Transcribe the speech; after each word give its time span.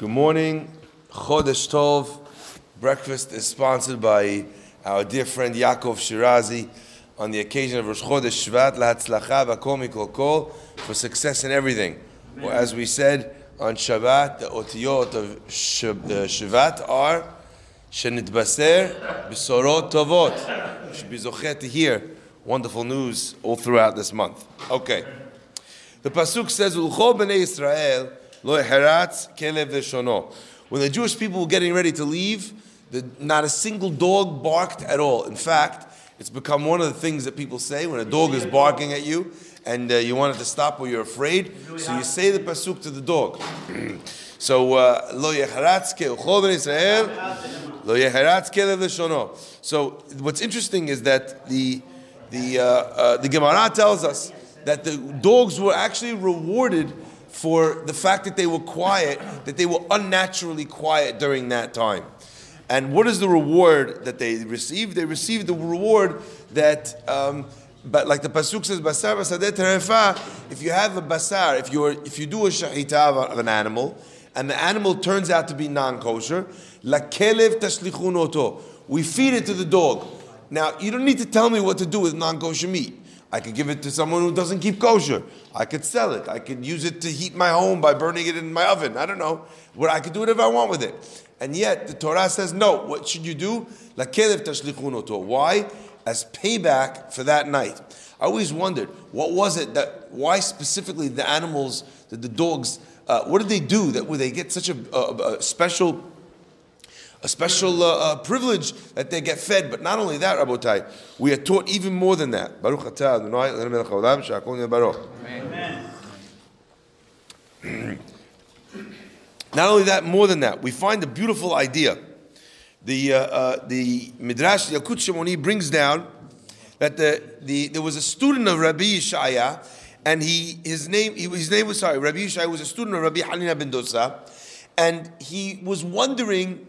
Good 0.00 0.08
morning, 0.08 0.66
Chodesh 1.10 1.68
Tov. 1.68 2.26
Breakfast 2.80 3.34
is 3.34 3.46
sponsored 3.46 4.00
by 4.00 4.46
our 4.82 5.04
dear 5.04 5.26
friend 5.26 5.54
Yaakov 5.54 5.96
Shirazi 5.96 6.70
on 7.18 7.32
the 7.32 7.40
occasion 7.40 7.80
of 7.80 7.86
Rosh 7.86 8.02
Chodesh 8.02 8.48
Shvat 8.48 8.76
Lahatzlacha 8.76 9.58
V'Kol 9.58 10.10
Kol 10.10 10.44
for 10.76 10.94
success 10.94 11.44
in 11.44 11.50
everything. 11.50 12.00
Well, 12.38 12.50
as 12.50 12.74
we 12.74 12.86
said 12.86 13.36
on 13.60 13.74
Shabbat, 13.74 14.38
the 14.38 14.46
otiyot 14.46 15.14
of 15.14 15.46
Shvat 15.48 16.88
are 16.88 17.22
Shenitbaser 17.92 19.28
B'Sorot 19.28 19.90
Tovot. 19.92 20.94
Should 20.94 21.10
be 21.10 21.18
zochet 21.18 21.60
to 21.60 21.68
hear 21.68 22.02
wonderful 22.46 22.84
news 22.84 23.34
all 23.42 23.56
throughout 23.56 23.96
this 23.96 24.14
month. 24.14 24.46
Okay. 24.70 25.04
The 26.00 26.10
pasuk 26.10 26.48
says, 26.48 26.74
"Ulchol 26.74 27.18
b'nei 27.18 27.40
Israel 27.40 28.12
lo 28.42 28.62
kelev 28.62 29.70
v'shono." 29.70 30.32
When 30.68 30.80
the 30.80 30.88
Jewish 30.88 31.18
people 31.18 31.40
were 31.40 31.46
getting 31.46 31.74
ready 31.74 31.92
to 31.92 32.04
leave, 32.04 32.52
the, 32.90 33.04
not 33.18 33.44
a 33.44 33.48
single 33.48 33.90
dog 33.90 34.42
barked 34.42 34.82
at 34.82 35.00
all. 35.00 35.24
In 35.24 35.36
fact, 35.36 35.86
it's 36.18 36.30
become 36.30 36.64
one 36.64 36.80
of 36.80 36.86
the 36.86 36.94
things 36.94 37.24
that 37.24 37.36
people 37.36 37.58
say 37.58 37.86
when 37.86 37.98
a 37.98 38.04
dog 38.04 38.34
is 38.34 38.44
barking 38.44 38.92
at 38.92 39.04
you 39.04 39.32
and 39.64 39.90
uh, 39.90 39.96
you 39.96 40.14
want 40.14 40.36
it 40.36 40.38
to 40.38 40.44
stop 40.44 40.80
or 40.80 40.88
you're 40.88 41.00
afraid. 41.00 41.52
So 41.78 41.96
you 41.96 42.04
say 42.04 42.30
the 42.30 42.38
pasuk 42.40 42.82
to 42.82 42.90
the 42.90 43.00
dog. 43.00 43.40
so 44.38 44.74
uh, 44.74 45.10
lo 45.14 45.32
yeharatz 45.32 45.94
ke 45.94 46.16
ulchol 46.16 46.42
b'nei 46.42 46.54
Israel 46.54 47.06
lo 47.84 47.94
kelev. 47.94 49.58
So 49.62 49.90
what's 50.18 50.40
interesting 50.40 50.88
is 50.88 51.02
that 51.02 51.46
the 51.48 51.82
the 52.30 52.58
uh, 52.58 52.64
uh, 52.64 53.16
the 53.16 53.28
Gemara 53.28 53.70
tells 53.70 54.04
us 54.04 54.32
that 54.64 54.84
the 54.84 54.96
dogs 54.96 55.58
were 55.58 55.74
actually 55.74 56.14
rewarded 56.14 56.92
for 57.30 57.82
the 57.86 57.94
fact 57.94 58.24
that 58.24 58.36
they 58.36 58.46
were 58.46 58.58
quiet, 58.58 59.20
that 59.44 59.56
they 59.56 59.66
were 59.66 59.80
unnaturally 59.90 60.64
quiet 60.64 61.18
during 61.18 61.48
that 61.50 61.72
time. 61.72 62.04
And 62.68 62.92
what 62.92 63.06
is 63.06 63.18
the 63.18 63.28
reward 63.28 64.04
that 64.04 64.18
they 64.18 64.44
received? 64.44 64.94
They 64.94 65.04
received 65.04 65.46
the 65.48 65.54
reward 65.54 66.22
that, 66.52 67.02
um, 67.08 67.46
but 67.84 68.06
like 68.06 68.22
the 68.22 68.28
pasuk 68.28 68.64
says, 68.64 68.80
"Basar 68.80 69.16
basadet 69.16 69.52
terefa." 69.52 70.16
If 70.52 70.62
you 70.62 70.70
have 70.70 70.96
a 70.96 71.02
basar, 71.02 71.58
if 71.58 71.72
you 71.72 71.86
if 71.86 72.18
you 72.18 72.26
do 72.26 72.46
a 72.46 72.50
shahita 72.50 73.30
of 73.30 73.38
an 73.38 73.48
animal, 73.48 73.98
and 74.36 74.48
the 74.48 74.62
animal 74.62 74.94
turns 74.94 75.30
out 75.30 75.48
to 75.48 75.54
be 75.54 75.66
non-kosher, 75.66 76.46
la 76.84 77.00
kelev 77.00 77.56
tashlichun 77.56 78.16
oto. 78.16 78.60
We 78.86 79.02
feed 79.02 79.34
it 79.34 79.46
to 79.46 79.54
the 79.54 79.64
dog. 79.64 80.06
Now 80.50 80.78
you 80.78 80.92
don't 80.92 81.04
need 81.04 81.18
to 81.18 81.26
tell 81.26 81.50
me 81.50 81.60
what 81.60 81.78
to 81.78 81.86
do 81.86 81.98
with 81.98 82.14
non-kosher 82.14 82.68
meat. 82.68 82.99
I 83.32 83.40
could 83.40 83.54
give 83.54 83.70
it 83.70 83.82
to 83.82 83.90
someone 83.90 84.22
who 84.22 84.34
doesn't 84.34 84.58
keep 84.58 84.80
kosher. 84.80 85.22
I 85.54 85.64
could 85.64 85.84
sell 85.84 86.12
it. 86.12 86.28
I 86.28 86.40
could 86.40 86.66
use 86.66 86.84
it 86.84 87.00
to 87.02 87.08
heat 87.08 87.34
my 87.34 87.50
home 87.50 87.80
by 87.80 87.94
burning 87.94 88.26
it 88.26 88.36
in 88.36 88.52
my 88.52 88.66
oven. 88.66 88.96
I 88.96 89.06
don't 89.06 89.18
know. 89.18 89.44
What 89.74 89.90
I 89.90 90.00
could 90.00 90.12
do 90.12 90.20
whatever 90.20 90.42
I 90.42 90.48
want 90.48 90.70
with 90.70 90.82
it. 90.82 90.94
And 91.38 91.54
yet 91.56 91.86
the 91.86 91.94
Torah 91.94 92.28
says 92.28 92.52
no. 92.52 92.84
What 92.84 93.06
should 93.06 93.24
you 93.24 93.34
do? 93.34 93.66
Why? 93.96 95.66
As 96.06 96.24
payback 96.24 97.12
for 97.12 97.22
that 97.24 97.46
night. 97.48 97.80
I 98.20 98.24
always 98.24 98.52
wondered 98.52 98.88
what 99.12 99.32
was 99.32 99.56
it 99.56 99.74
that 99.74 100.08
why 100.10 100.40
specifically 100.40 101.08
the 101.08 101.28
animals, 101.28 101.84
the, 102.08 102.16
the 102.16 102.28
dogs, 102.28 102.80
uh, 103.06 103.24
what 103.24 103.38
did 103.38 103.48
they 103.48 103.60
do 103.60 103.92
that 103.92 104.06
would 104.06 104.18
they 104.18 104.30
get 104.30 104.52
such 104.52 104.68
a, 104.68 104.76
a, 104.94 105.36
a 105.36 105.42
special 105.42 106.09
a 107.22 107.28
special 107.28 107.82
uh, 107.82 108.12
uh, 108.12 108.16
privilege 108.16 108.72
that 108.94 109.10
they 109.10 109.20
get 109.20 109.38
fed. 109.38 109.70
But 109.70 109.82
not 109.82 109.98
only 109.98 110.18
that, 110.18 110.38
Rabotai, 110.38 110.90
we 111.18 111.32
are 111.32 111.36
taught 111.36 111.68
even 111.68 111.92
more 111.92 112.16
than 112.16 112.30
that. 112.30 112.62
Baruch 112.62 112.86
Adonai 112.86 113.50
Eloheinu 113.50 113.70
melech 113.70 113.86
haolam 113.86 114.70
baruch. 114.70 115.08
Not 119.54 119.68
only 119.68 119.82
that, 119.84 120.04
more 120.04 120.26
than 120.28 120.40
that, 120.40 120.62
we 120.62 120.70
find 120.70 121.02
a 121.02 121.06
beautiful 121.06 121.54
idea. 121.54 121.98
The, 122.84 123.14
uh, 123.14 123.18
uh, 123.18 123.66
the 123.66 124.12
Midrash 124.18 124.70
Yalkut 124.70 124.96
Shimoni 124.96 125.40
brings 125.40 125.68
down 125.68 126.06
that 126.78 126.96
the, 126.96 127.22
the, 127.42 127.68
there 127.68 127.82
was 127.82 127.96
a 127.96 128.02
student 128.02 128.48
of 128.48 128.58
Rabbi 128.58 128.84
Yishaya, 128.84 129.66
and 130.04 130.22
he, 130.22 130.58
his, 130.64 130.88
name, 130.88 131.14
his 131.14 131.50
name 131.50 131.66
was, 131.66 131.80
sorry, 131.80 131.98
Rabbi 131.98 132.18
Yishaya 132.18 132.46
was 132.46 132.60
a 132.60 132.66
student 132.66 132.96
of 132.96 133.02
Rabbi 133.02 133.20
Hanina 133.20 133.58
ben 133.58 133.70
Dosa, 133.70 134.20
and 134.78 135.10
he 135.20 135.60
was 135.62 135.84
wondering 135.84 136.66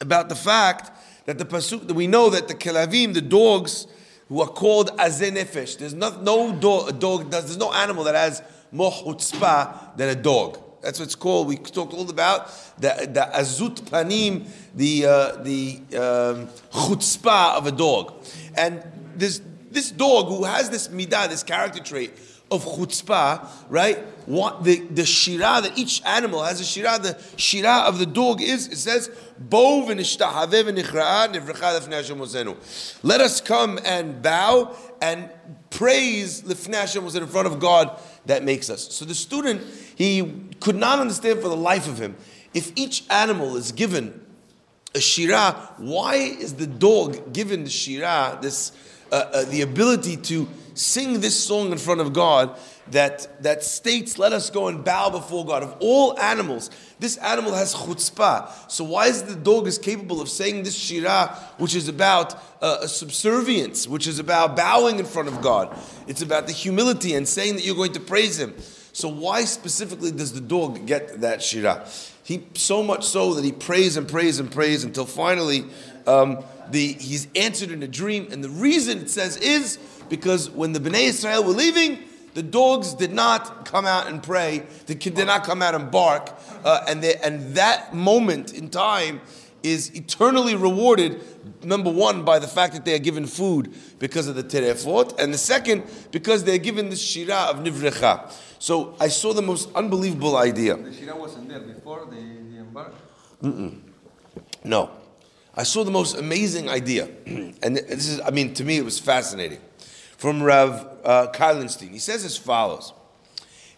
about 0.00 0.28
the 0.28 0.34
fact 0.34 0.90
that 1.26 1.38
the 1.38 1.44
pasuk 1.44 1.86
that 1.88 1.94
we 1.94 2.06
know 2.06 2.30
that 2.30 2.48
the 2.48 2.54
kelavim, 2.54 3.14
the 3.14 3.20
dogs 3.20 3.86
who 4.28 4.40
are 4.40 4.48
called 4.48 4.90
azei 4.98 5.32
nefesh, 5.32 5.78
there's 5.78 5.94
not, 5.94 6.22
no 6.22 6.52
dog, 6.52 6.98
dog, 6.98 7.30
does, 7.30 7.44
there's 7.44 7.56
no 7.56 7.72
animal 7.72 8.04
that 8.04 8.14
has 8.14 8.42
more 8.72 8.90
chutzpah 8.90 9.96
than 9.96 10.08
a 10.08 10.14
dog. 10.14 10.58
That's 10.82 10.98
what 11.00 11.06
it's 11.06 11.14
called. 11.14 11.48
We 11.48 11.56
talked 11.56 11.94
all 11.94 12.08
about 12.08 12.48
the, 12.78 13.08
the 13.12 13.28
azut 13.34 13.80
panim, 13.82 14.48
the 14.74 15.06
uh, 15.06 15.36
the 15.42 15.80
um, 15.94 16.46
chutzpah 16.70 17.56
of 17.56 17.66
a 17.66 17.72
dog, 17.72 18.14
and 18.54 18.82
this 19.16 19.40
this 19.70 19.90
dog 19.90 20.28
who 20.28 20.44
has 20.44 20.70
this 20.70 20.88
midah, 20.88 21.28
this 21.28 21.42
character 21.42 21.82
trait 21.82 22.12
of 22.50 22.64
chutzpah, 22.64 23.48
right? 23.68 23.98
What 24.26 24.64
the, 24.64 24.80
the 24.80 25.04
shira 25.04 25.60
that 25.62 25.72
each 25.76 26.02
animal 26.04 26.42
has 26.44 26.60
a 26.60 26.64
shira. 26.64 26.98
The 26.98 27.20
shira 27.36 27.82
of 27.86 27.98
the 27.98 28.06
dog 28.06 28.40
is 28.40 28.68
it 28.68 28.76
says 28.76 29.10
bov 29.48 29.88
Let 33.02 33.20
us 33.20 33.40
come 33.40 33.78
and 33.84 34.22
bow 34.22 34.76
and 35.00 35.30
praise 35.70 36.42
lifnei 36.42 37.02
was 37.02 37.16
in 37.16 37.26
front 37.26 37.46
of 37.46 37.58
God 37.58 37.98
that 38.26 38.44
makes 38.44 38.70
us. 38.70 38.92
So 38.94 39.04
the 39.04 39.14
student 39.14 39.62
he 39.96 40.50
could 40.60 40.76
not 40.76 41.00
understand 41.00 41.40
for 41.40 41.48
the 41.48 41.56
life 41.56 41.88
of 41.88 41.98
him 41.98 42.16
if 42.54 42.72
each 42.76 43.04
animal 43.10 43.56
is 43.56 43.72
given 43.72 44.24
a 44.94 45.00
shira. 45.00 45.52
Why 45.78 46.14
is 46.14 46.54
the 46.54 46.66
dog 46.66 47.32
given 47.32 47.64
the 47.64 47.70
shira 47.70 48.38
this 48.40 48.72
uh, 49.10 49.14
uh, 49.32 49.44
the 49.44 49.62
ability 49.62 50.16
to 50.16 50.48
sing 50.76 51.20
this 51.20 51.38
song 51.38 51.72
in 51.72 51.78
front 51.78 52.00
of 52.00 52.12
God 52.12 52.58
that, 52.88 53.42
that 53.42 53.64
states, 53.64 54.18
let 54.18 54.32
us 54.32 54.50
go 54.50 54.68
and 54.68 54.84
bow 54.84 55.10
before 55.10 55.44
God. 55.44 55.62
Of 55.62 55.76
all 55.80 56.18
animals, 56.18 56.70
this 56.98 57.16
animal 57.18 57.54
has 57.54 57.74
chutzpah. 57.74 58.70
So 58.70 58.84
why 58.84 59.06
is 59.06 59.22
the 59.24 59.34
dog 59.34 59.66
is 59.66 59.78
capable 59.78 60.20
of 60.20 60.28
saying 60.28 60.62
this 60.62 60.78
shirah, 60.78 61.34
which 61.58 61.74
is 61.74 61.88
about 61.88 62.34
uh, 62.62 62.78
a 62.82 62.88
subservience, 62.88 63.88
which 63.88 64.06
is 64.06 64.18
about 64.18 64.56
bowing 64.56 64.98
in 64.98 65.04
front 65.04 65.28
of 65.28 65.40
God? 65.42 65.76
It's 66.06 66.22
about 66.22 66.46
the 66.46 66.52
humility 66.52 67.14
and 67.14 67.26
saying 67.26 67.56
that 67.56 67.64
you're 67.64 67.76
going 67.76 67.94
to 67.94 68.00
praise 68.00 68.38
Him. 68.38 68.54
So 68.92 69.08
why 69.08 69.44
specifically 69.44 70.10
does 70.10 70.32
the 70.32 70.40
dog 70.40 70.86
get 70.86 71.20
that 71.20 71.40
shirah? 71.40 72.12
He 72.26 72.44
so 72.54 72.82
much 72.82 73.04
so 73.04 73.34
that 73.34 73.44
he 73.44 73.52
prays 73.52 73.96
and 73.96 74.08
prays 74.08 74.40
and 74.40 74.50
prays 74.50 74.82
until 74.82 75.06
finally 75.06 75.64
um, 76.08 76.42
the, 76.70 76.92
he's 76.94 77.28
answered 77.34 77.70
in 77.70 77.82
a 77.82 77.88
dream. 77.88 78.28
And 78.30 78.42
the 78.42 78.48
reason 78.48 78.98
it 78.98 79.10
says 79.10 79.36
is 79.36 79.78
because 80.08 80.50
when 80.50 80.72
the 80.72 80.80
Bnei 80.80 81.04
Israel 81.04 81.44
were 81.44 81.52
leaving, 81.52 81.98
the 82.34 82.42
dogs 82.42 82.92
did 82.92 83.12
not 83.12 83.64
come 83.64 83.86
out 83.86 84.08
and 84.08 84.22
pray. 84.22 84.62
They 84.86 84.94
did 84.94 85.26
not 85.26 85.44
come 85.44 85.62
out 85.62 85.74
and 85.74 85.90
bark. 85.90 86.30
Uh, 86.64 86.84
and, 86.86 87.02
they, 87.02 87.16
and 87.16 87.54
that 87.54 87.94
moment 87.94 88.52
in 88.52 88.68
time 88.68 89.20
is 89.62 89.94
eternally 89.94 90.54
rewarded, 90.54 91.24
number 91.64 91.90
one, 91.90 92.24
by 92.24 92.38
the 92.38 92.46
fact 92.46 92.74
that 92.74 92.84
they 92.84 92.94
are 92.94 93.00
given 93.00 93.26
food 93.26 93.74
because 93.98 94.28
of 94.28 94.36
the 94.36 94.44
terefot, 94.44 95.18
and 95.18 95.32
the 95.32 95.38
second, 95.38 95.82
because 96.12 96.44
they 96.44 96.54
are 96.54 96.58
given 96.58 96.90
the 96.90 96.96
shira 96.96 97.34
of 97.34 97.56
nivrecha. 97.56 98.30
So 98.58 98.94
I 99.00 99.08
saw 99.08 99.32
the 99.32 99.42
most 99.42 99.68
unbelievable 99.74 100.36
idea. 100.36 100.76
The 100.76 100.92
shira 100.92 101.16
wasn't 101.16 101.48
there 101.48 101.60
before 101.60 102.04
the, 102.04 102.16
the 102.16 102.58
embark? 102.58 102.94
Mm-mm. 103.42 103.80
No. 104.62 104.90
I 105.56 105.62
saw 105.62 105.84
the 105.84 105.90
most 105.90 106.16
amazing 106.16 106.68
idea. 106.68 107.08
and 107.26 107.76
this 107.76 108.08
is, 108.08 108.20
I 108.20 108.30
mean, 108.30 108.52
to 108.54 108.64
me, 108.64 108.76
it 108.76 108.84
was 108.84 108.98
fascinating 108.98 109.60
from 110.18 110.42
Rav 110.42 110.98
uh, 111.04 111.28
Karlinstein. 111.32 111.90
He 111.90 111.98
says 111.98 112.24
as 112.24 112.36
follows. 112.36 112.92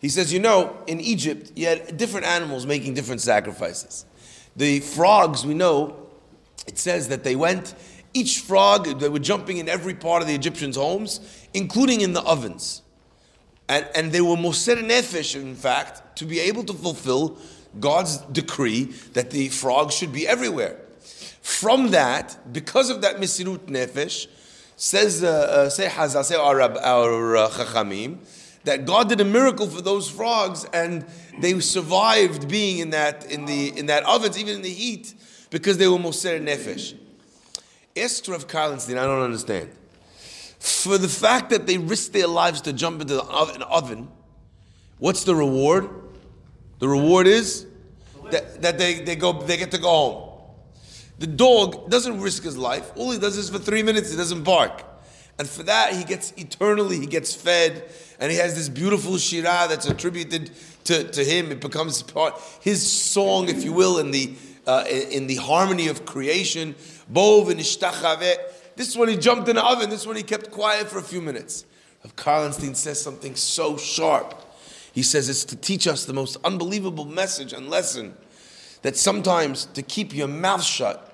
He 0.00 0.09
says, 0.09 0.33
you 0.33 0.39
know, 0.39 0.77
in 0.87 1.00
Egypt, 1.00 1.53
you 1.56 1.66
had 1.66 1.97
different 1.97 2.27
animals 2.27 2.66
making 2.66 2.94
different 2.94 3.21
sacrifices. 3.21 4.07
The 4.57 4.80
frogs, 4.80 5.45
we 5.45 5.54
know, 5.54 6.09
it 6.66 6.78
says 6.78 7.09
that 7.09 7.25
they 7.25 7.36
went, 7.36 7.75
each 8.15 8.41
frog, 8.41 9.01
they 9.01 9.09
were 9.09 9.19
jumping 9.19 9.59
in 9.59 9.69
every 9.69 9.95
part 9.95 10.22
of 10.22 10.28
the 10.28 10.34
Egyptians' 10.34 10.77
homes, 10.77 11.21
including 11.54 12.01
in 12.01 12.13
the 12.13 12.22
ovens. 12.22 12.83
And, 13.69 13.86
and 13.95 14.13
they 14.13 14.21
were 14.21 14.36
moser 14.36 14.77
nefesh, 14.77 15.36
in 15.36 15.54
fact, 15.54 16.16
to 16.16 16.25
be 16.25 16.41
able 16.41 16.65
to 16.65 16.72
fulfill 16.72 17.39
God's 17.78 18.19
decree 18.19 18.84
that 19.13 19.30
the 19.30 19.48
frogs 19.48 19.95
should 19.95 20.13
be 20.13 20.27
everywhere. 20.27 20.80
From 21.43 21.91
that, 21.91 22.53
because 22.53 22.91
of 22.91 23.01
that 23.03 23.17
misirut 23.17 23.67
nefesh, 23.67 24.27
Says, 24.81 25.25
uh, 25.25 25.27
uh, 25.27 25.71
say 25.71 25.89
Hazal, 25.89 26.23
say 26.23 26.37
our, 26.37 26.61
our 26.61 27.37
uh, 27.37 27.49
Chachamim, 27.49 28.19
that 28.63 28.87
God 28.87 29.09
did 29.09 29.21
a 29.21 29.25
miracle 29.25 29.67
for 29.67 29.83
those 29.83 30.09
frogs 30.09 30.67
and 30.73 31.05
they 31.41 31.59
survived 31.59 32.47
being 32.49 32.79
in 32.79 32.91
that, 32.91 33.29
in 33.29 33.45
the, 33.45 33.77
in 33.77 33.87
that 33.87 34.05
ovens, 34.05 34.39
even 34.39 34.55
in 34.55 34.63
the 34.63 34.71
heat, 34.71 35.15
because 35.51 35.79
they 35.79 35.89
were 35.89 35.99
Moser 35.99 36.39
Nefesh. 36.39 36.97
Esther 37.97 38.35
of 38.35 38.47
Karlinstein, 38.47 38.97
I 38.99 39.05
don't 39.05 39.23
understand. 39.23 39.69
For 40.61 40.97
the 40.97 41.09
fact 41.09 41.51
that 41.51 41.67
they 41.67 41.77
risked 41.77 42.13
their 42.13 42.29
lives 42.29 42.61
to 42.61 42.73
jump 42.73 43.01
into 43.01 43.21
an 43.21 43.29
oven, 43.29 43.63
oven 43.63 44.09
what's 44.99 45.25
the 45.25 45.35
reward? 45.35 45.91
The 46.79 46.89
reward 46.89 47.27
is 47.27 47.67
that, 48.31 48.63
that 48.63 48.79
they, 48.79 49.01
they 49.01 49.17
go 49.17 49.33
they 49.43 49.57
get 49.57 49.73
to 49.73 49.79
go 49.79 49.89
home. 49.89 50.28
The 51.18 51.26
dog 51.26 51.91
doesn't 51.91 52.20
risk 52.20 52.44
his 52.44 52.56
life. 52.56 52.92
All 52.97 53.10
he 53.10 53.18
does 53.18 53.36
is 53.36 53.50
for 53.50 53.59
three 53.59 53.82
minutes 53.82 54.10
he 54.10 54.16
doesn't 54.16 54.44
bark. 54.44 54.84
And 55.38 55.48
for 55.48 55.62
that 55.65 55.92
he 55.92 56.04
gets 56.04 56.32
eternally, 56.36 56.98
he 56.98 57.06
gets 57.06 57.34
fed, 57.34 57.84
and 58.18 58.30
he 58.30 58.38
has 58.38 58.56
this 58.56 58.68
beautiful 58.68 59.18
shira 59.18 59.66
that's 59.68 59.86
attributed 59.86 60.50
to, 60.84 61.04
to 61.04 61.24
him. 61.24 61.53
It 61.53 61.60
becomes 61.60 62.03
part 62.03 62.34
his 62.60 62.84
song, 62.91 63.48
if 63.48 63.65
you 63.65 63.72
will, 63.72 63.98
in 63.98 64.10
the 64.10 64.34
uh, 64.66 64.84
in 64.88 65.28
the 65.28 65.36
harmony 65.36 65.88
of 65.88 66.04
creation. 66.04 66.74
Bov 67.10 67.48
and 67.50 67.59
This 67.59 68.88
is 68.88 68.97
when 68.97 69.09
he 69.09 69.16
jumped 69.16 69.48
in 69.48 69.56
the 69.56 69.65
oven. 69.65 69.91
This 69.91 70.03
is 70.03 70.06
when 70.06 70.16
he 70.16 70.22
kept 70.22 70.50
quiet 70.50 70.88
for 70.88 70.98
a 70.98 71.03
few 71.03 71.22
minutes. 71.22 71.65
Rav 72.04 72.16
Karlenstein 72.16 72.76
says 72.76 73.00
something 73.00 73.34
so 73.34 73.76
sharp. 73.76 74.34
He 74.92 75.03
says 75.03 75.28
it's 75.28 75.44
to 75.47 75.56
teach 75.56 75.86
us 75.86 76.04
the 76.04 76.12
most 76.12 76.36
unbelievable 76.44 77.04
message 77.04 77.53
and 77.53 77.70
lesson 77.70 78.15
that 78.82 78.97
sometimes 78.97 79.65
to 79.66 79.82
keep 79.82 80.15
your 80.15 80.28
mouth 80.28 80.62
shut 80.62 81.08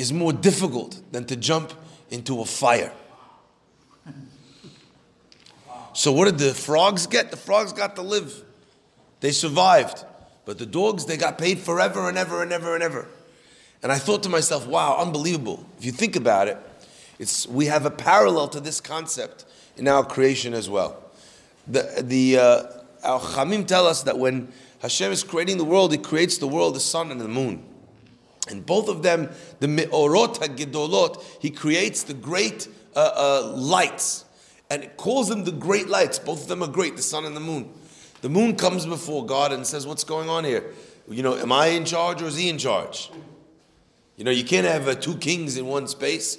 is 0.00 0.12
more 0.12 0.32
difficult 0.32 1.00
than 1.12 1.24
to 1.26 1.36
jump 1.36 1.72
into 2.10 2.40
a 2.40 2.44
fire. 2.44 2.92
So, 5.92 6.12
what 6.12 6.24
did 6.24 6.38
the 6.38 6.54
frogs 6.54 7.06
get? 7.06 7.30
The 7.30 7.36
frogs 7.36 7.72
got 7.72 7.96
to 7.96 8.02
live. 8.02 8.44
They 9.20 9.32
survived. 9.32 10.04
But 10.46 10.58
the 10.58 10.66
dogs, 10.66 11.04
they 11.04 11.16
got 11.16 11.36
paid 11.36 11.58
forever 11.58 12.08
and 12.08 12.16
ever 12.16 12.42
and 12.42 12.52
ever 12.52 12.74
and 12.74 12.82
ever. 12.82 13.06
And 13.82 13.92
I 13.92 13.98
thought 13.98 14.22
to 14.22 14.28
myself, 14.28 14.66
wow, 14.66 14.96
unbelievable. 14.98 15.64
If 15.78 15.84
you 15.84 15.92
think 15.92 16.16
about 16.16 16.48
it, 16.48 16.58
it's, 17.18 17.46
we 17.46 17.66
have 17.66 17.84
a 17.84 17.90
parallel 17.90 18.48
to 18.48 18.60
this 18.60 18.80
concept 18.80 19.44
in 19.76 19.86
our 19.86 20.04
creation 20.04 20.54
as 20.54 20.70
well. 20.70 21.02
The, 21.66 22.02
the, 22.02 22.38
uh, 22.38 22.62
our 23.04 23.20
Chamim 23.20 23.66
tell 23.66 23.86
us 23.86 24.02
that 24.04 24.18
when 24.18 24.52
Hashem 24.80 25.12
is 25.12 25.22
creating 25.22 25.58
the 25.58 25.64
world, 25.64 25.92
He 25.92 25.98
creates 25.98 26.38
the 26.38 26.48
world, 26.48 26.74
the 26.74 26.80
sun, 26.80 27.10
and 27.10 27.20
the 27.20 27.28
moon. 27.28 27.62
And 28.48 28.64
both 28.64 28.88
of 28.88 29.02
them, 29.02 29.30
the 29.60 29.68
Me'orot 29.68 30.36
HaGedolot, 30.36 31.22
He 31.40 31.50
creates 31.50 32.02
the 32.02 32.14
great 32.14 32.68
uh, 32.96 33.10
uh, 33.14 33.52
lights. 33.54 34.24
And 34.70 34.84
it 34.84 34.96
calls 34.96 35.28
them 35.28 35.44
the 35.44 35.52
great 35.52 35.88
lights. 35.88 36.18
Both 36.18 36.42
of 36.42 36.48
them 36.48 36.62
are 36.62 36.68
great, 36.68 36.96
the 36.96 37.02
sun 37.02 37.24
and 37.24 37.36
the 37.36 37.40
moon. 37.40 37.70
The 38.22 38.28
moon 38.28 38.56
comes 38.56 38.86
before 38.86 39.26
God 39.26 39.52
and 39.52 39.66
says, 39.66 39.86
What's 39.86 40.04
going 40.04 40.28
on 40.28 40.44
here? 40.44 40.72
You 41.08 41.22
know, 41.22 41.36
am 41.36 41.52
I 41.52 41.68
in 41.68 41.84
charge 41.84 42.22
or 42.22 42.26
is 42.26 42.36
He 42.36 42.48
in 42.48 42.58
charge? 42.58 43.10
You 44.16 44.24
know, 44.24 44.30
you 44.30 44.44
can't 44.44 44.66
have 44.66 44.86
uh, 44.86 44.94
two 44.94 45.16
kings 45.16 45.56
in 45.56 45.66
one 45.66 45.88
space. 45.88 46.38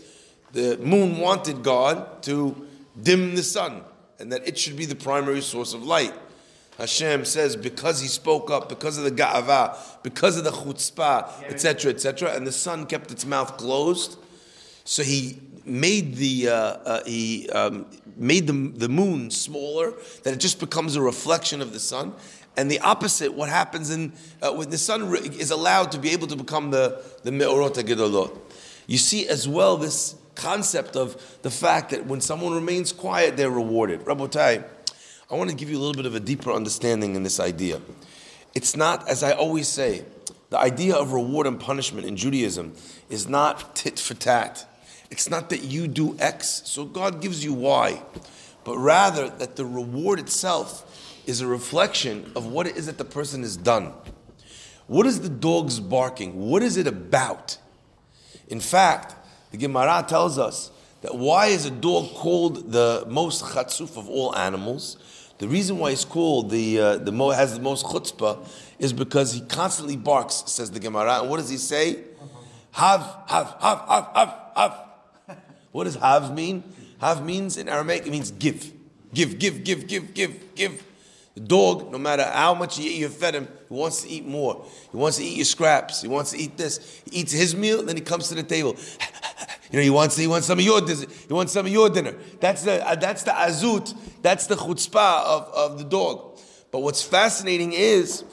The 0.53 0.77
moon 0.77 1.17
wanted 1.17 1.63
God 1.63 2.23
to 2.23 2.67
dim 3.01 3.35
the 3.35 3.43
sun 3.43 3.83
and 4.19 4.31
that 4.31 4.47
it 4.47 4.57
should 4.57 4.77
be 4.77 4.85
the 4.85 4.95
primary 4.95 5.41
source 5.41 5.73
of 5.73 5.83
light. 5.83 6.13
Hashem 6.77 7.25
says 7.25 7.55
because 7.55 8.01
he 8.01 8.07
spoke 8.07 8.49
up, 8.49 8.69
because 8.69 8.97
of 8.97 9.03
the 9.03 9.11
ga'ava, 9.11 9.77
because 10.03 10.37
of 10.37 10.43
the 10.43 10.51
chutzpah, 10.51 11.43
etc., 11.43 11.91
etc., 11.91 12.33
and 12.33 12.47
the 12.47 12.51
sun 12.51 12.85
kept 12.85 13.11
its 13.11 13.25
mouth 13.25 13.57
closed, 13.57 14.17
so 14.83 15.03
he 15.03 15.39
made 15.65 16.15
the 16.15 16.49
uh, 16.49 16.53
uh, 16.53 17.03
he 17.05 17.49
um, 17.49 17.85
made 18.17 18.47
the, 18.47 18.53
the 18.53 18.89
moon 18.89 19.29
smaller, 19.29 19.93
that 20.23 20.33
it 20.33 20.39
just 20.39 20.59
becomes 20.59 20.95
a 20.95 21.01
reflection 21.01 21.61
of 21.61 21.73
the 21.73 21.79
sun. 21.79 22.13
And 22.57 22.69
the 22.69 22.79
opposite, 22.79 23.33
what 23.33 23.47
happens 23.47 23.91
in 23.91 24.13
uh, 24.41 24.51
when 24.51 24.69
the 24.69 24.77
sun 24.77 25.15
is 25.15 25.51
allowed 25.51 25.91
to 25.93 25.99
be 25.99 26.09
able 26.09 26.27
to 26.27 26.35
become 26.35 26.71
the 26.71 27.03
the 27.23 27.31
me'orot 27.31 27.75
gedolot. 27.75 28.37
You 28.87 28.97
see 28.97 29.27
as 29.27 29.47
well 29.47 29.77
this 29.77 30.15
concept 30.35 30.95
of 30.95 31.39
the 31.43 31.51
fact 31.51 31.91
that 31.91 32.05
when 32.05 32.19
someone 32.19 32.53
remains 32.53 32.91
quiet, 32.91 33.37
they're 33.37 33.51
rewarded. 33.51 34.01
Rabotai, 34.01 34.65
I 35.31 35.35
want 35.35 35.49
to 35.49 35.55
give 35.55 35.69
you 35.69 35.77
a 35.77 35.79
little 35.79 35.93
bit 35.93 36.05
of 36.05 36.13
a 36.13 36.19
deeper 36.19 36.51
understanding 36.51 37.15
in 37.15 37.23
this 37.23 37.39
idea. 37.39 37.79
It's 38.53 38.75
not, 38.75 39.07
as 39.07 39.23
I 39.23 39.31
always 39.31 39.69
say, 39.69 40.03
the 40.49 40.59
idea 40.59 40.93
of 40.93 41.13
reward 41.13 41.47
and 41.47 41.57
punishment 41.57 42.05
in 42.05 42.17
Judaism 42.17 42.73
is 43.09 43.29
not 43.29 43.73
tit 43.73 43.97
for 43.97 44.13
tat. 44.13 44.67
It's 45.09 45.29
not 45.29 45.49
that 45.51 45.63
you 45.63 45.87
do 45.87 46.17
X, 46.19 46.63
so 46.65 46.83
God 46.83 47.21
gives 47.21 47.45
you 47.45 47.53
Y, 47.53 48.01
but 48.65 48.77
rather 48.77 49.29
that 49.29 49.55
the 49.55 49.65
reward 49.65 50.19
itself 50.19 51.23
is 51.25 51.39
a 51.39 51.47
reflection 51.47 52.29
of 52.35 52.47
what 52.47 52.67
it 52.67 52.75
is 52.75 52.87
that 52.87 52.97
the 52.97 53.05
person 53.05 53.43
has 53.43 53.55
done. 53.55 53.93
What 54.87 55.05
is 55.05 55.21
the 55.21 55.29
dog's 55.29 55.79
barking? 55.79 56.49
What 56.49 56.61
is 56.61 56.75
it 56.75 56.87
about? 56.87 57.57
In 58.49 58.59
fact, 58.59 59.15
the 59.51 59.57
Gemara 59.57 60.03
tells 60.05 60.37
us 60.37 60.71
that 61.03 61.15
why 61.15 61.47
is 61.47 61.65
a 61.65 61.71
dog 61.71 62.09
called 62.15 62.73
the 62.73 63.05
most 63.07 63.45
chatzuf 63.45 63.97
of 63.97 64.09
all 64.09 64.35
animals? 64.35 64.97
The 65.41 65.47
reason 65.47 65.79
why 65.79 65.89
he's 65.89 66.05
called 66.05 66.51
the 66.51 66.79
uh, 66.79 66.97
the 66.97 67.11
mo 67.11 67.31
has 67.31 67.55
the 67.55 67.61
most 67.61 67.83
chutzpah 67.87 68.47
is 68.77 68.93
because 68.93 69.33
he 69.33 69.41
constantly 69.41 69.97
barks, 69.97 70.43
says 70.45 70.69
the 70.69 70.79
Gemara. 70.79 71.21
And 71.21 71.31
what 71.31 71.37
does 71.37 71.49
he 71.49 71.57
say? 71.57 71.97
Hav, 72.69 73.01
hav, 73.25 73.55
hav, 73.59 73.83
hav, 73.87 74.11
hav, 74.13 74.35
hav. 74.55 75.37
What 75.71 75.85
does 75.85 75.95
hav 75.95 76.31
mean? 76.31 76.63
Hav 76.99 77.25
means 77.25 77.57
in 77.57 77.69
Aramaic 77.69 78.05
it 78.05 78.11
means 78.11 78.29
give, 78.29 78.71
give, 79.15 79.39
give, 79.39 79.63
give, 79.63 79.87
give, 79.87 80.13
give, 80.13 80.53
give. 80.53 80.83
The 81.33 81.41
dog, 81.41 81.91
no 81.91 81.97
matter 81.97 82.23
how 82.23 82.53
much 82.53 82.77
you, 82.77 82.91
you 82.91 83.09
fed 83.09 83.33
him, 83.33 83.47
he 83.67 83.73
wants 83.73 84.03
to 84.03 84.09
eat 84.09 84.27
more. 84.27 84.63
He 84.91 84.97
wants 84.97 85.17
to 85.17 85.23
eat 85.23 85.37
your 85.37 85.45
scraps. 85.45 86.03
He 86.03 86.07
wants 86.07 86.31
to 86.31 86.37
eat 86.37 86.55
this. 86.55 87.01
He 87.09 87.21
eats 87.21 87.31
his 87.31 87.55
meal, 87.55 87.81
then 87.81 87.95
he 87.95 88.03
comes 88.03 88.27
to 88.27 88.35
the 88.35 88.43
table. 88.43 88.75
You 89.71 89.77
know, 89.77 89.83
he 89.83 89.89
wants 89.89 90.17
he 90.17 90.27
wants 90.27 90.47
some 90.47 90.59
of 90.59 90.65
your 90.65 90.81
dinner. 90.81 91.05
He 91.27 91.33
wants 91.33 91.53
some 91.53 91.65
of 91.65 91.71
your 91.71 91.89
dinner. 91.89 92.13
That's 92.41 92.63
the 92.63 92.85
uh, 92.85 92.95
that's 92.95 93.23
the 93.23 93.31
azut. 93.31 93.95
That's 94.21 94.47
the 94.47 94.55
chutzpah 94.55 95.23
of, 95.25 95.51
of 95.53 95.77
the 95.77 95.83
dog. 95.83 96.39
But 96.71 96.79
what's 96.79 97.03
fascinating 97.03 97.73
is, 97.73 98.23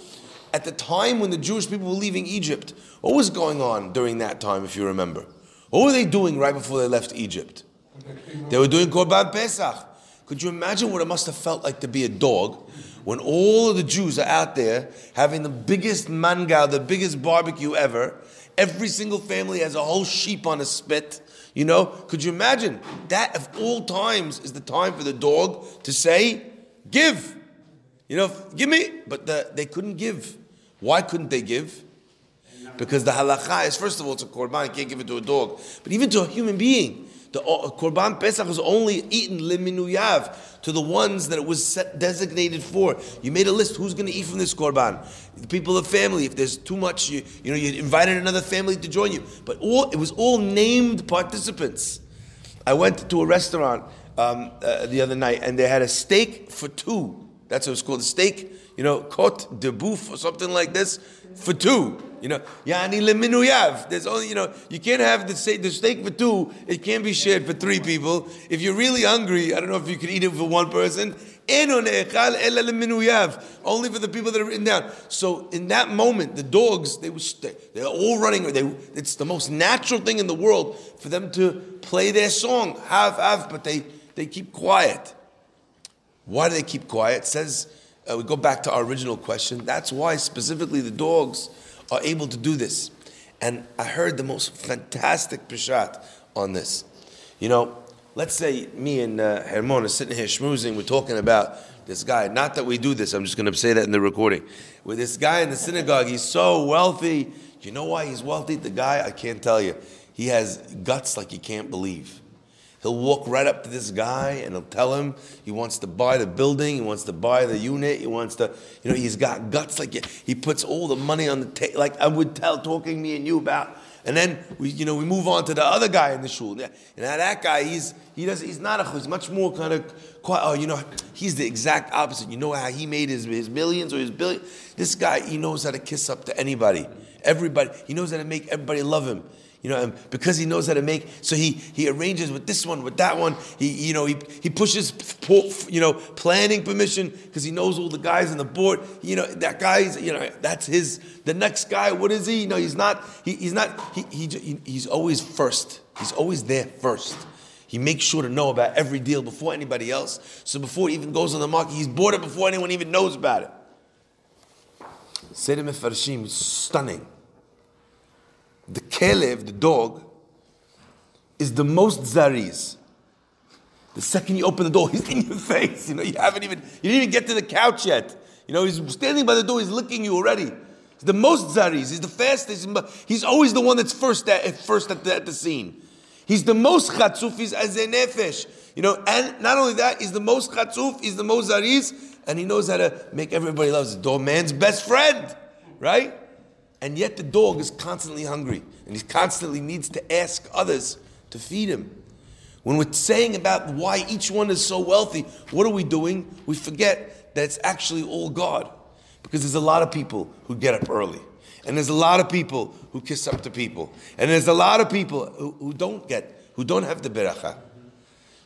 at 0.54 0.64
the 0.64 0.72
time 0.72 1.20
when 1.20 1.30
the 1.30 1.38
Jewish 1.38 1.68
people 1.68 1.88
were 1.88 1.94
leaving 1.94 2.26
Egypt, 2.26 2.74
what 3.00 3.14
was 3.14 3.30
going 3.30 3.60
on 3.60 3.92
during 3.92 4.18
that 4.18 4.40
time? 4.40 4.64
If 4.64 4.76
you 4.76 4.86
remember, 4.86 5.26
what 5.70 5.84
were 5.84 5.92
they 5.92 6.04
doing 6.04 6.38
right 6.38 6.54
before 6.54 6.80
they 6.80 6.88
left 6.88 7.14
Egypt? 7.14 7.64
They 8.48 8.58
were 8.58 8.68
doing 8.68 8.88
Korban 8.88 9.32
Pesach. 9.32 9.86
Could 10.26 10.42
you 10.42 10.50
imagine 10.50 10.92
what 10.92 11.00
it 11.00 11.06
must 11.06 11.26
have 11.26 11.34
felt 11.34 11.64
like 11.64 11.80
to 11.80 11.88
be 11.88 12.04
a 12.04 12.08
dog 12.08 12.70
when 13.04 13.18
all 13.18 13.70
of 13.70 13.76
the 13.76 13.82
Jews 13.82 14.18
are 14.18 14.26
out 14.26 14.54
there 14.54 14.90
having 15.14 15.42
the 15.42 15.48
biggest 15.48 16.08
mangal, 16.08 16.66
the 16.68 16.80
biggest 16.80 17.22
barbecue 17.22 17.74
ever? 17.74 18.14
Every 18.56 18.88
single 18.88 19.18
family 19.18 19.60
has 19.60 19.74
a 19.74 19.82
whole 19.82 20.04
sheep 20.04 20.46
on 20.46 20.60
a 20.60 20.64
spit. 20.64 21.20
You 21.58 21.64
know, 21.64 21.86
could 21.86 22.22
you 22.22 22.30
imagine 22.30 22.78
that 23.08 23.34
of 23.34 23.48
all 23.60 23.84
times 23.84 24.38
is 24.38 24.52
the 24.52 24.60
time 24.60 24.92
for 24.94 25.02
the 25.02 25.12
dog 25.12 25.66
to 25.82 25.92
say, 25.92 26.42
give. 26.88 27.34
You 28.08 28.16
know, 28.16 28.30
give 28.54 28.68
me. 28.68 29.00
But 29.08 29.26
the, 29.26 29.50
they 29.54 29.66
couldn't 29.66 29.96
give. 29.96 30.36
Why 30.78 31.02
couldn't 31.02 31.30
they 31.30 31.42
give? 31.42 31.82
Because 32.76 33.02
the 33.02 33.10
halacha 33.10 33.66
is, 33.66 33.76
first 33.76 33.98
of 33.98 34.06
all, 34.06 34.12
it's 34.12 34.22
a 34.22 34.26
korban, 34.26 34.66
you 34.66 34.70
can't 34.70 34.88
give 34.88 35.00
it 35.00 35.08
to 35.08 35.16
a 35.16 35.20
dog. 35.20 35.58
But 35.82 35.90
even 35.90 36.08
to 36.10 36.20
a 36.20 36.26
human 36.28 36.56
being, 36.56 37.07
the 37.32 37.40
Korban 37.40 38.18
Pesach 38.18 38.46
was 38.46 38.58
only 38.58 39.04
eaten 39.10 39.38
liminuyav 39.40 40.62
to 40.62 40.72
the 40.72 40.80
ones 40.80 41.28
that 41.28 41.38
it 41.38 41.44
was 41.44 41.64
set, 41.64 41.98
designated 41.98 42.62
for. 42.62 42.96
You 43.22 43.32
made 43.32 43.46
a 43.46 43.52
list. 43.52 43.76
Who's 43.76 43.94
going 43.94 44.06
to 44.06 44.12
eat 44.12 44.24
from 44.24 44.38
this 44.38 44.54
Korban? 44.54 45.04
The 45.36 45.46
people 45.46 45.76
of 45.76 45.86
family. 45.86 46.24
If 46.24 46.36
there's 46.36 46.56
too 46.56 46.76
much, 46.76 47.10
you, 47.10 47.22
you 47.44 47.50
know, 47.50 47.56
you 47.56 47.78
invited 47.78 48.16
another 48.16 48.40
family 48.40 48.76
to 48.76 48.88
join 48.88 49.12
you. 49.12 49.22
But 49.44 49.58
all 49.58 49.90
it 49.90 49.96
was 49.96 50.10
all 50.12 50.38
named 50.38 51.06
participants. 51.06 52.00
I 52.66 52.72
went 52.72 53.08
to 53.10 53.20
a 53.22 53.26
restaurant 53.26 53.84
um, 54.16 54.50
uh, 54.62 54.86
the 54.86 55.00
other 55.00 55.14
night, 55.14 55.40
and 55.42 55.58
they 55.58 55.68
had 55.68 55.82
a 55.82 55.88
steak 55.88 56.50
for 56.50 56.68
two. 56.68 57.28
That's 57.48 57.66
what 57.66 57.74
it's 57.74 57.82
called. 57.82 58.00
A 58.00 58.04
steak, 58.04 58.52
you 58.78 58.84
know, 58.84 59.00
cote 59.00 59.58
de 59.58 59.70
or 59.70 59.96
something 60.16 60.50
like 60.50 60.72
this 60.72 61.00
for 61.34 61.52
two. 61.52 62.00
You 62.20 62.28
know, 62.28 62.40
yani 62.64 63.00
leminuyav. 63.00 63.90
There's 63.90 64.06
only, 64.06 64.28
you 64.28 64.36
know, 64.36 64.52
you 64.70 64.78
can't 64.78 65.00
have 65.00 65.26
the 65.26 65.34
steak, 65.34 65.62
the 65.62 65.70
steak 65.70 66.04
for 66.04 66.10
two. 66.10 66.54
It 66.68 66.84
can't 66.84 67.02
be 67.02 67.12
shared 67.12 67.44
for 67.44 67.54
three 67.54 67.80
people. 67.80 68.28
If 68.48 68.62
you're 68.62 68.76
really 68.76 69.02
hungry, 69.02 69.52
I 69.52 69.58
don't 69.58 69.68
know 69.68 69.78
if 69.78 69.88
you 69.88 69.96
could 69.96 70.10
eat 70.10 70.22
it 70.22 70.30
for 70.30 70.48
one 70.48 70.70
person. 70.70 71.16
Only 71.50 71.90
for 73.90 73.98
the 73.98 74.08
people 74.12 74.30
that 74.30 74.40
are 74.40 74.44
written 74.44 74.64
down. 74.64 74.92
So 75.08 75.48
in 75.48 75.66
that 75.68 75.90
moment, 75.90 76.36
the 76.36 76.44
dogs, 76.44 76.98
they 76.98 77.10
were 77.10 77.18
they're 77.74 77.84
all 77.84 78.20
running. 78.20 78.52
They, 78.52 78.62
it's 78.94 79.16
the 79.16 79.24
most 79.24 79.50
natural 79.50 79.98
thing 80.00 80.20
in 80.20 80.28
the 80.28 80.34
world 80.34 80.78
for 81.00 81.08
them 81.08 81.32
to 81.32 81.52
play 81.82 82.12
their 82.12 82.30
song, 82.30 82.78
have, 82.86 83.16
have, 83.16 83.48
but 83.50 83.64
they, 83.64 83.84
they 84.14 84.26
keep 84.26 84.52
quiet. 84.52 85.16
Why 86.26 86.48
do 86.48 86.54
they 86.54 86.62
keep 86.62 86.86
quiet? 86.86 87.22
It 87.22 87.26
says, 87.26 87.66
uh, 88.10 88.16
we 88.16 88.22
go 88.22 88.36
back 88.36 88.62
to 88.64 88.72
our 88.72 88.82
original 88.82 89.16
question. 89.16 89.64
That's 89.64 89.92
why 89.92 90.16
specifically 90.16 90.80
the 90.80 90.90
dogs 90.90 91.50
are 91.90 92.00
able 92.02 92.28
to 92.28 92.36
do 92.36 92.56
this. 92.56 92.90
And 93.40 93.66
I 93.78 93.84
heard 93.84 94.16
the 94.16 94.24
most 94.24 94.56
fantastic 94.56 95.48
pishat 95.48 96.02
on 96.34 96.52
this. 96.52 96.84
You 97.38 97.48
know, 97.48 97.78
let's 98.14 98.34
say 98.34 98.68
me 98.74 99.00
and 99.00 99.20
uh, 99.20 99.42
Hermon 99.42 99.84
are 99.84 99.88
sitting 99.88 100.16
here 100.16 100.26
schmoozing, 100.26 100.76
we're 100.76 100.82
talking 100.82 101.18
about 101.18 101.56
this 101.86 102.04
guy. 102.04 102.28
Not 102.28 102.54
that 102.56 102.66
we 102.66 102.78
do 102.78 102.94
this, 102.94 103.14
I'm 103.14 103.24
just 103.24 103.36
going 103.36 103.50
to 103.50 103.56
say 103.56 103.72
that 103.72 103.84
in 103.84 103.92
the 103.92 104.00
recording. 104.00 104.42
With 104.84 104.98
this 104.98 105.16
guy 105.16 105.40
in 105.40 105.50
the 105.50 105.56
synagogue, 105.56 106.06
he's 106.06 106.22
so 106.22 106.64
wealthy. 106.64 107.32
You 107.60 107.72
know 107.72 107.84
why 107.84 108.06
he's 108.06 108.22
wealthy? 108.22 108.56
The 108.56 108.70
guy, 108.70 109.04
I 109.04 109.10
can't 109.10 109.42
tell 109.42 109.60
you. 109.60 109.76
He 110.12 110.28
has 110.28 110.58
guts 110.82 111.16
like 111.16 111.32
you 111.32 111.38
can't 111.38 111.70
believe. 111.70 112.20
He'll 112.82 112.96
walk 112.96 113.26
right 113.26 113.46
up 113.46 113.64
to 113.64 113.70
this 113.70 113.90
guy 113.90 114.30
and 114.44 114.54
he'll 114.54 114.62
tell 114.62 114.94
him 114.94 115.16
he 115.44 115.50
wants 115.50 115.78
to 115.78 115.86
buy 115.86 116.16
the 116.16 116.26
building, 116.26 116.76
he 116.76 116.80
wants 116.80 117.02
to 117.04 117.12
buy 117.12 117.44
the 117.44 117.58
unit, 117.58 118.00
he 118.00 118.06
wants 118.06 118.36
to, 118.36 118.52
you 118.82 118.90
know, 118.90 118.96
he's 118.96 119.16
got 119.16 119.50
guts 119.50 119.78
like 119.78 120.04
he 120.04 120.34
puts 120.34 120.62
all 120.62 120.86
the 120.86 120.96
money 120.96 121.28
on 121.28 121.40
the 121.40 121.46
table, 121.46 121.80
like 121.80 121.98
I 122.00 122.06
would 122.06 122.36
tell 122.36 122.60
talking 122.60 123.02
me 123.02 123.16
and 123.16 123.26
you 123.26 123.38
about. 123.38 123.76
And 124.04 124.16
then 124.16 124.38
we, 124.58 124.70
you 124.70 124.84
know, 124.84 124.94
we 124.94 125.04
move 125.04 125.26
on 125.28 125.44
to 125.46 125.54
the 125.54 125.64
other 125.64 125.88
guy 125.88 126.12
in 126.12 126.22
the 126.22 126.28
shul. 126.28 126.58
Yeah, 126.58 126.68
and 126.96 127.04
now 127.04 127.16
that 127.16 127.42
guy, 127.42 127.64
he's 127.64 127.92
he 128.14 128.24
does 128.24 128.40
he's 128.40 128.60
not 128.60 128.80
a 128.80 128.90
he's 128.92 129.08
much 129.08 129.28
more 129.28 129.52
kind 129.52 129.72
of 129.72 130.22
quiet. 130.22 130.42
Oh, 130.44 130.54
you 130.54 130.66
know, 130.66 130.80
he's 131.12 131.34
the 131.34 131.44
exact 131.44 131.92
opposite. 131.92 132.30
You 132.30 132.38
know 132.38 132.52
how 132.52 132.68
he 132.68 132.86
made 132.86 133.10
his 133.10 133.24
his 133.24 133.50
millions 133.50 133.92
or 133.92 133.98
his 133.98 134.10
billion. 134.10 134.40
This 134.76 134.94
guy, 134.94 135.20
he 135.20 135.36
knows 135.36 135.64
how 135.64 135.72
to 135.72 135.78
kiss 135.78 136.08
up 136.08 136.24
to 136.26 136.38
anybody, 136.38 136.86
everybody. 137.22 137.70
He 137.86 137.92
knows 137.92 138.12
how 138.12 138.16
to 138.16 138.24
make 138.24 138.48
everybody 138.48 138.82
love 138.82 139.06
him. 139.06 139.24
You 139.60 139.70
know, 139.70 139.92
because 140.10 140.36
he 140.36 140.46
knows 140.46 140.68
how 140.68 140.74
to 140.74 140.82
make, 140.82 141.08
so 141.20 141.34
he 141.34 141.50
he 141.50 141.88
arranges 141.88 142.30
with 142.30 142.46
this 142.46 142.64
one, 142.64 142.84
with 142.84 142.98
that 142.98 143.18
one. 143.18 143.34
He 143.58 143.88
you 143.88 143.92
know 143.92 144.06
he 144.06 144.16
he 144.40 144.50
pushes 144.50 144.92
you 145.68 145.80
know 145.80 145.94
planning 145.94 146.62
permission 146.62 147.08
because 147.08 147.42
he 147.42 147.50
knows 147.50 147.76
all 147.76 147.88
the 147.88 147.98
guys 147.98 148.30
on 148.30 148.38
the 148.38 148.44
board. 148.44 148.80
You 149.02 149.16
know 149.16 149.26
that 149.26 149.58
guy's 149.58 150.00
you 150.00 150.12
know 150.12 150.30
that's 150.42 150.66
his. 150.66 151.00
The 151.24 151.34
next 151.34 151.68
guy, 151.68 151.90
what 151.90 152.12
is 152.12 152.26
he? 152.26 152.46
Know 152.46 152.54
he's 152.54 152.76
not 152.76 153.04
he, 153.24 153.34
he's 153.34 153.52
not 153.52 153.80
he, 153.96 154.04
he 154.12 154.60
he's 154.64 154.86
always 154.86 155.20
first. 155.20 155.80
He's 155.98 156.12
always 156.12 156.44
there 156.44 156.66
first. 156.66 157.16
He 157.66 157.78
makes 157.78 158.04
sure 158.04 158.22
to 158.22 158.28
know 158.28 158.50
about 158.50 158.76
every 158.76 159.00
deal 159.00 159.22
before 159.22 159.52
anybody 159.52 159.90
else. 159.90 160.20
So 160.44 160.60
before 160.60 160.88
it 160.88 160.92
even 160.92 161.12
goes 161.12 161.34
on 161.34 161.40
the 161.40 161.48
market, 161.48 161.74
he's 161.74 161.88
bought 161.88 162.14
it 162.14 162.20
before 162.20 162.46
anyone 162.46 162.70
even 162.70 162.92
knows 162.92 163.16
about 163.16 163.42
it. 163.42 163.50
Seder 165.32 165.64
Mefarshim 165.64 166.28
stunning 166.28 167.04
the 168.68 168.80
kelev, 168.80 169.46
the 169.46 169.52
dog, 169.52 170.04
is 171.38 171.54
the 171.54 171.64
most 171.64 172.02
zariz. 172.02 172.76
The 173.94 174.02
second 174.02 174.36
you 174.36 174.44
open 174.44 174.64
the 174.64 174.70
door, 174.70 174.90
he's 174.92 175.08
in 175.08 175.22
your 175.22 175.36
face. 175.36 175.88
You 175.88 175.96
know, 175.96 176.02
you 176.02 176.14
haven't 176.18 176.44
even 176.44 176.58
you 176.82 176.90
didn't 176.90 176.96
even 176.96 177.10
get 177.10 177.26
to 177.28 177.34
the 177.34 177.42
couch 177.42 177.86
yet. 177.86 178.14
You 178.46 178.54
know, 178.54 178.64
he's 178.64 178.80
standing 178.92 179.26
by 179.26 179.34
the 179.34 179.42
door, 179.42 179.60
he's 179.60 179.70
licking 179.70 180.04
you 180.04 180.14
already. 180.14 180.44
He's 180.44 181.04
the 181.04 181.12
most 181.12 181.56
zariz. 181.56 181.90
He's 181.90 182.00
the 182.00 182.08
fastest. 182.08 182.68
He's 183.06 183.22
always 183.22 183.52
the 183.52 183.60
one 183.60 183.76
that's 183.76 183.92
first 183.92 184.28
at, 184.28 184.56
first 184.56 184.90
at 184.90 185.04
the, 185.04 185.14
at 185.14 185.26
the 185.26 185.32
scene. 185.32 185.82
He's 186.26 186.44
the 186.44 186.54
most 186.54 186.90
chatzuf. 186.92 187.38
He's 187.38 187.52
nefesh. 187.52 188.46
You 188.74 188.82
know, 188.82 189.02
and 189.06 189.40
not 189.40 189.58
only 189.58 189.74
that, 189.74 190.00
he's 190.00 190.12
the 190.12 190.20
most 190.20 190.50
chatzuf. 190.52 191.00
He's 191.00 191.16
the 191.16 191.24
most 191.24 191.50
zariz, 191.50 191.94
and 192.26 192.38
he 192.38 192.44
knows 192.44 192.68
how 192.68 192.78
to 192.78 193.06
make 193.12 193.32
everybody 193.32 193.70
love. 193.70 193.86
His 193.86 193.96
dog 193.96 194.22
man's 194.22 194.52
best 194.52 194.86
friend, 194.86 195.34
right? 195.78 196.14
And 196.80 196.96
yet 196.96 197.16
the 197.16 197.22
dog 197.22 197.60
is 197.60 197.70
constantly 197.70 198.24
hungry 198.24 198.62
and 198.86 198.96
he 198.96 199.02
constantly 199.02 199.60
needs 199.60 199.88
to 199.90 200.12
ask 200.12 200.48
others 200.54 200.98
to 201.30 201.38
feed 201.38 201.68
him. 201.68 201.90
When 202.62 202.76
we're 202.76 202.92
saying 202.92 203.34
about 203.34 203.68
why 203.74 204.04
each 204.08 204.30
one 204.30 204.50
is 204.50 204.64
so 204.64 204.78
wealthy, 204.78 205.22
what 205.50 205.66
are 205.66 205.72
we 205.72 205.84
doing? 205.84 206.32
We 206.46 206.54
forget 206.54 207.34
that 207.34 207.44
it's 207.44 207.58
actually 207.64 208.02
all 208.02 208.30
God. 208.30 208.70
Because 209.22 209.42
there's 209.42 209.54
a 209.54 209.60
lot 209.60 209.82
of 209.82 209.90
people 209.90 210.32
who 210.46 210.54
get 210.54 210.74
up 210.74 210.88
early. 210.88 211.20
And 211.66 211.76
there's 211.76 211.88
a 211.88 211.94
lot 211.94 212.20
of 212.20 212.28
people 212.28 212.74
who 212.92 213.00
kiss 213.00 213.28
up 213.28 213.42
to 213.42 213.50
people. 213.50 213.92
And 214.16 214.30
there's 214.30 214.48
a 214.48 214.54
lot 214.54 214.80
of 214.80 214.90
people 214.90 215.26
who, 215.26 215.52
who 215.58 215.72
don't 215.72 216.08
get, 216.08 216.42
who 216.54 216.64
don't 216.64 216.84
have 216.84 217.02
the 217.02 217.10
beracha. 217.10 217.56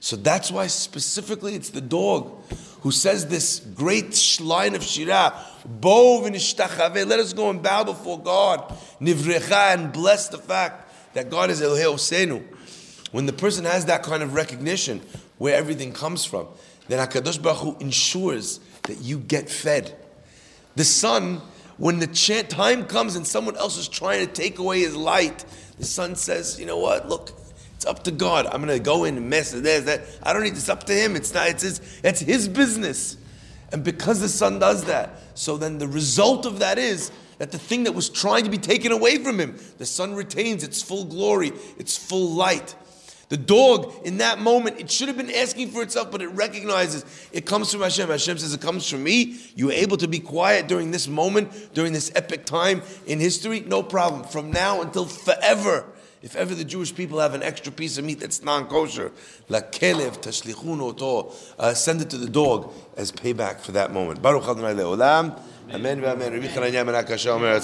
So 0.00 0.16
that's 0.16 0.50
why 0.50 0.66
specifically 0.66 1.54
it's 1.54 1.70
the 1.70 1.80
dog 1.80 2.42
who 2.82 2.90
says 2.90 3.26
this 3.26 3.60
great 3.60 4.38
line 4.40 4.74
of 4.74 4.82
Shirah, 4.82 5.34
Bo 5.64 6.20
let 6.20 7.20
us 7.20 7.32
go 7.32 7.50
and 7.50 7.62
bow 7.62 7.84
before 7.84 8.20
God, 8.20 8.68
Nivrecha, 9.00 9.74
and 9.74 9.92
bless 9.92 10.28
the 10.28 10.38
fact 10.38 11.14
that 11.14 11.30
God 11.30 11.50
is 11.50 11.60
Elohei 11.60 11.94
Osenu. 11.94 12.42
When 13.12 13.26
the 13.26 13.32
person 13.32 13.64
has 13.64 13.86
that 13.86 14.02
kind 14.02 14.22
of 14.22 14.34
recognition, 14.34 15.00
where 15.38 15.56
everything 15.56 15.92
comes 15.92 16.24
from, 16.24 16.46
then 16.88 17.04
HaKadosh 17.06 17.42
Baruch 17.42 17.58
Hu 17.58 17.76
ensures 17.78 18.60
that 18.84 18.98
you 18.98 19.18
get 19.18 19.48
fed. 19.48 19.96
The 20.74 20.84
sun, 20.84 21.40
when 21.78 21.98
the 21.98 22.06
time 22.48 22.86
comes 22.86 23.16
and 23.16 23.26
someone 23.26 23.56
else 23.56 23.76
is 23.76 23.88
trying 23.88 24.26
to 24.26 24.32
take 24.32 24.58
away 24.58 24.80
his 24.80 24.96
light, 24.96 25.44
the 25.78 25.84
sun 25.84 26.16
says, 26.16 26.58
you 26.58 26.66
know 26.66 26.78
what, 26.78 27.08
look, 27.08 27.32
it's 27.82 27.90
up 27.90 28.04
to 28.04 28.12
God. 28.12 28.46
I'm 28.46 28.64
to 28.68 28.78
go 28.78 29.02
in 29.02 29.16
and 29.16 29.28
mess 29.28 29.50
this, 29.50 29.84
that. 29.86 30.02
I 30.22 30.32
don't 30.32 30.44
need 30.44 30.54
this 30.54 30.68
up 30.68 30.84
to 30.84 30.92
Him. 30.92 31.16
It's 31.16 31.34
not. 31.34 31.48
It's 31.48 31.64
His. 31.64 32.00
It's 32.04 32.20
His 32.20 32.48
business. 32.48 33.16
And 33.72 33.82
because 33.82 34.20
the 34.20 34.28
sun 34.28 34.60
does 34.60 34.84
that, 34.84 35.18
so 35.34 35.56
then 35.56 35.78
the 35.78 35.88
result 35.88 36.46
of 36.46 36.60
that 36.60 36.78
is 36.78 37.10
that 37.38 37.50
the 37.50 37.58
thing 37.58 37.82
that 37.84 37.92
was 37.92 38.08
trying 38.08 38.44
to 38.44 38.50
be 38.50 38.58
taken 38.58 38.92
away 38.92 39.18
from 39.18 39.40
him, 39.40 39.58
the 39.78 39.86
sun 39.86 40.14
retains 40.14 40.62
its 40.62 40.82
full 40.82 41.06
glory, 41.06 41.52
its 41.78 41.96
full 41.96 42.30
light. 42.30 42.76
The 43.30 43.38
dog, 43.38 43.92
in 44.04 44.18
that 44.18 44.38
moment, 44.38 44.78
it 44.78 44.90
should 44.90 45.08
have 45.08 45.16
been 45.16 45.34
asking 45.34 45.70
for 45.70 45.82
itself, 45.82 46.12
but 46.12 46.20
it 46.20 46.28
recognizes 46.28 47.04
it 47.32 47.46
comes 47.46 47.72
from 47.72 47.80
Hashem. 47.80 48.10
Hashem 48.10 48.38
says, 48.38 48.52
It 48.52 48.60
comes 48.60 48.88
from 48.88 49.02
me. 49.02 49.40
You 49.56 49.66
were 49.66 49.72
able 49.72 49.96
to 49.96 50.06
be 50.06 50.20
quiet 50.20 50.68
during 50.68 50.90
this 50.90 51.08
moment, 51.08 51.72
during 51.72 51.94
this 51.94 52.12
epic 52.14 52.44
time 52.44 52.82
in 53.06 53.18
history? 53.18 53.60
No 53.60 53.82
problem. 53.82 54.22
From 54.24 54.50
now 54.52 54.82
until 54.82 55.06
forever, 55.06 55.86
if 56.22 56.36
ever 56.36 56.54
the 56.54 56.64
Jewish 56.64 56.94
people 56.94 57.18
have 57.18 57.34
an 57.34 57.42
extra 57.42 57.72
piece 57.72 57.98
of 57.98 58.04
meat 58.04 58.20
that's 58.20 58.42
non-kosher, 58.42 59.10
la 59.48 59.60
kelev 59.60 60.18
tashlichun 60.22 60.80
oto, 60.80 61.32
uh, 61.58 61.74
send 61.74 62.00
it 62.00 62.10
to 62.10 62.16
the 62.16 62.30
dog 62.30 62.72
as 62.96 63.10
payback 63.10 63.60
for 63.60 63.72
that 63.72 63.92
moment. 63.92 64.22
Baruch 64.22 64.44
Adonai 64.44 64.74
le'olam. 64.74 65.38
Amen 65.72 66.00
ve'amen. 66.00 66.32
Rabbi 66.32 66.46
Chananya 66.46 66.84
ben 66.86 67.04
Akashya 67.04 67.34
omer, 67.34 67.58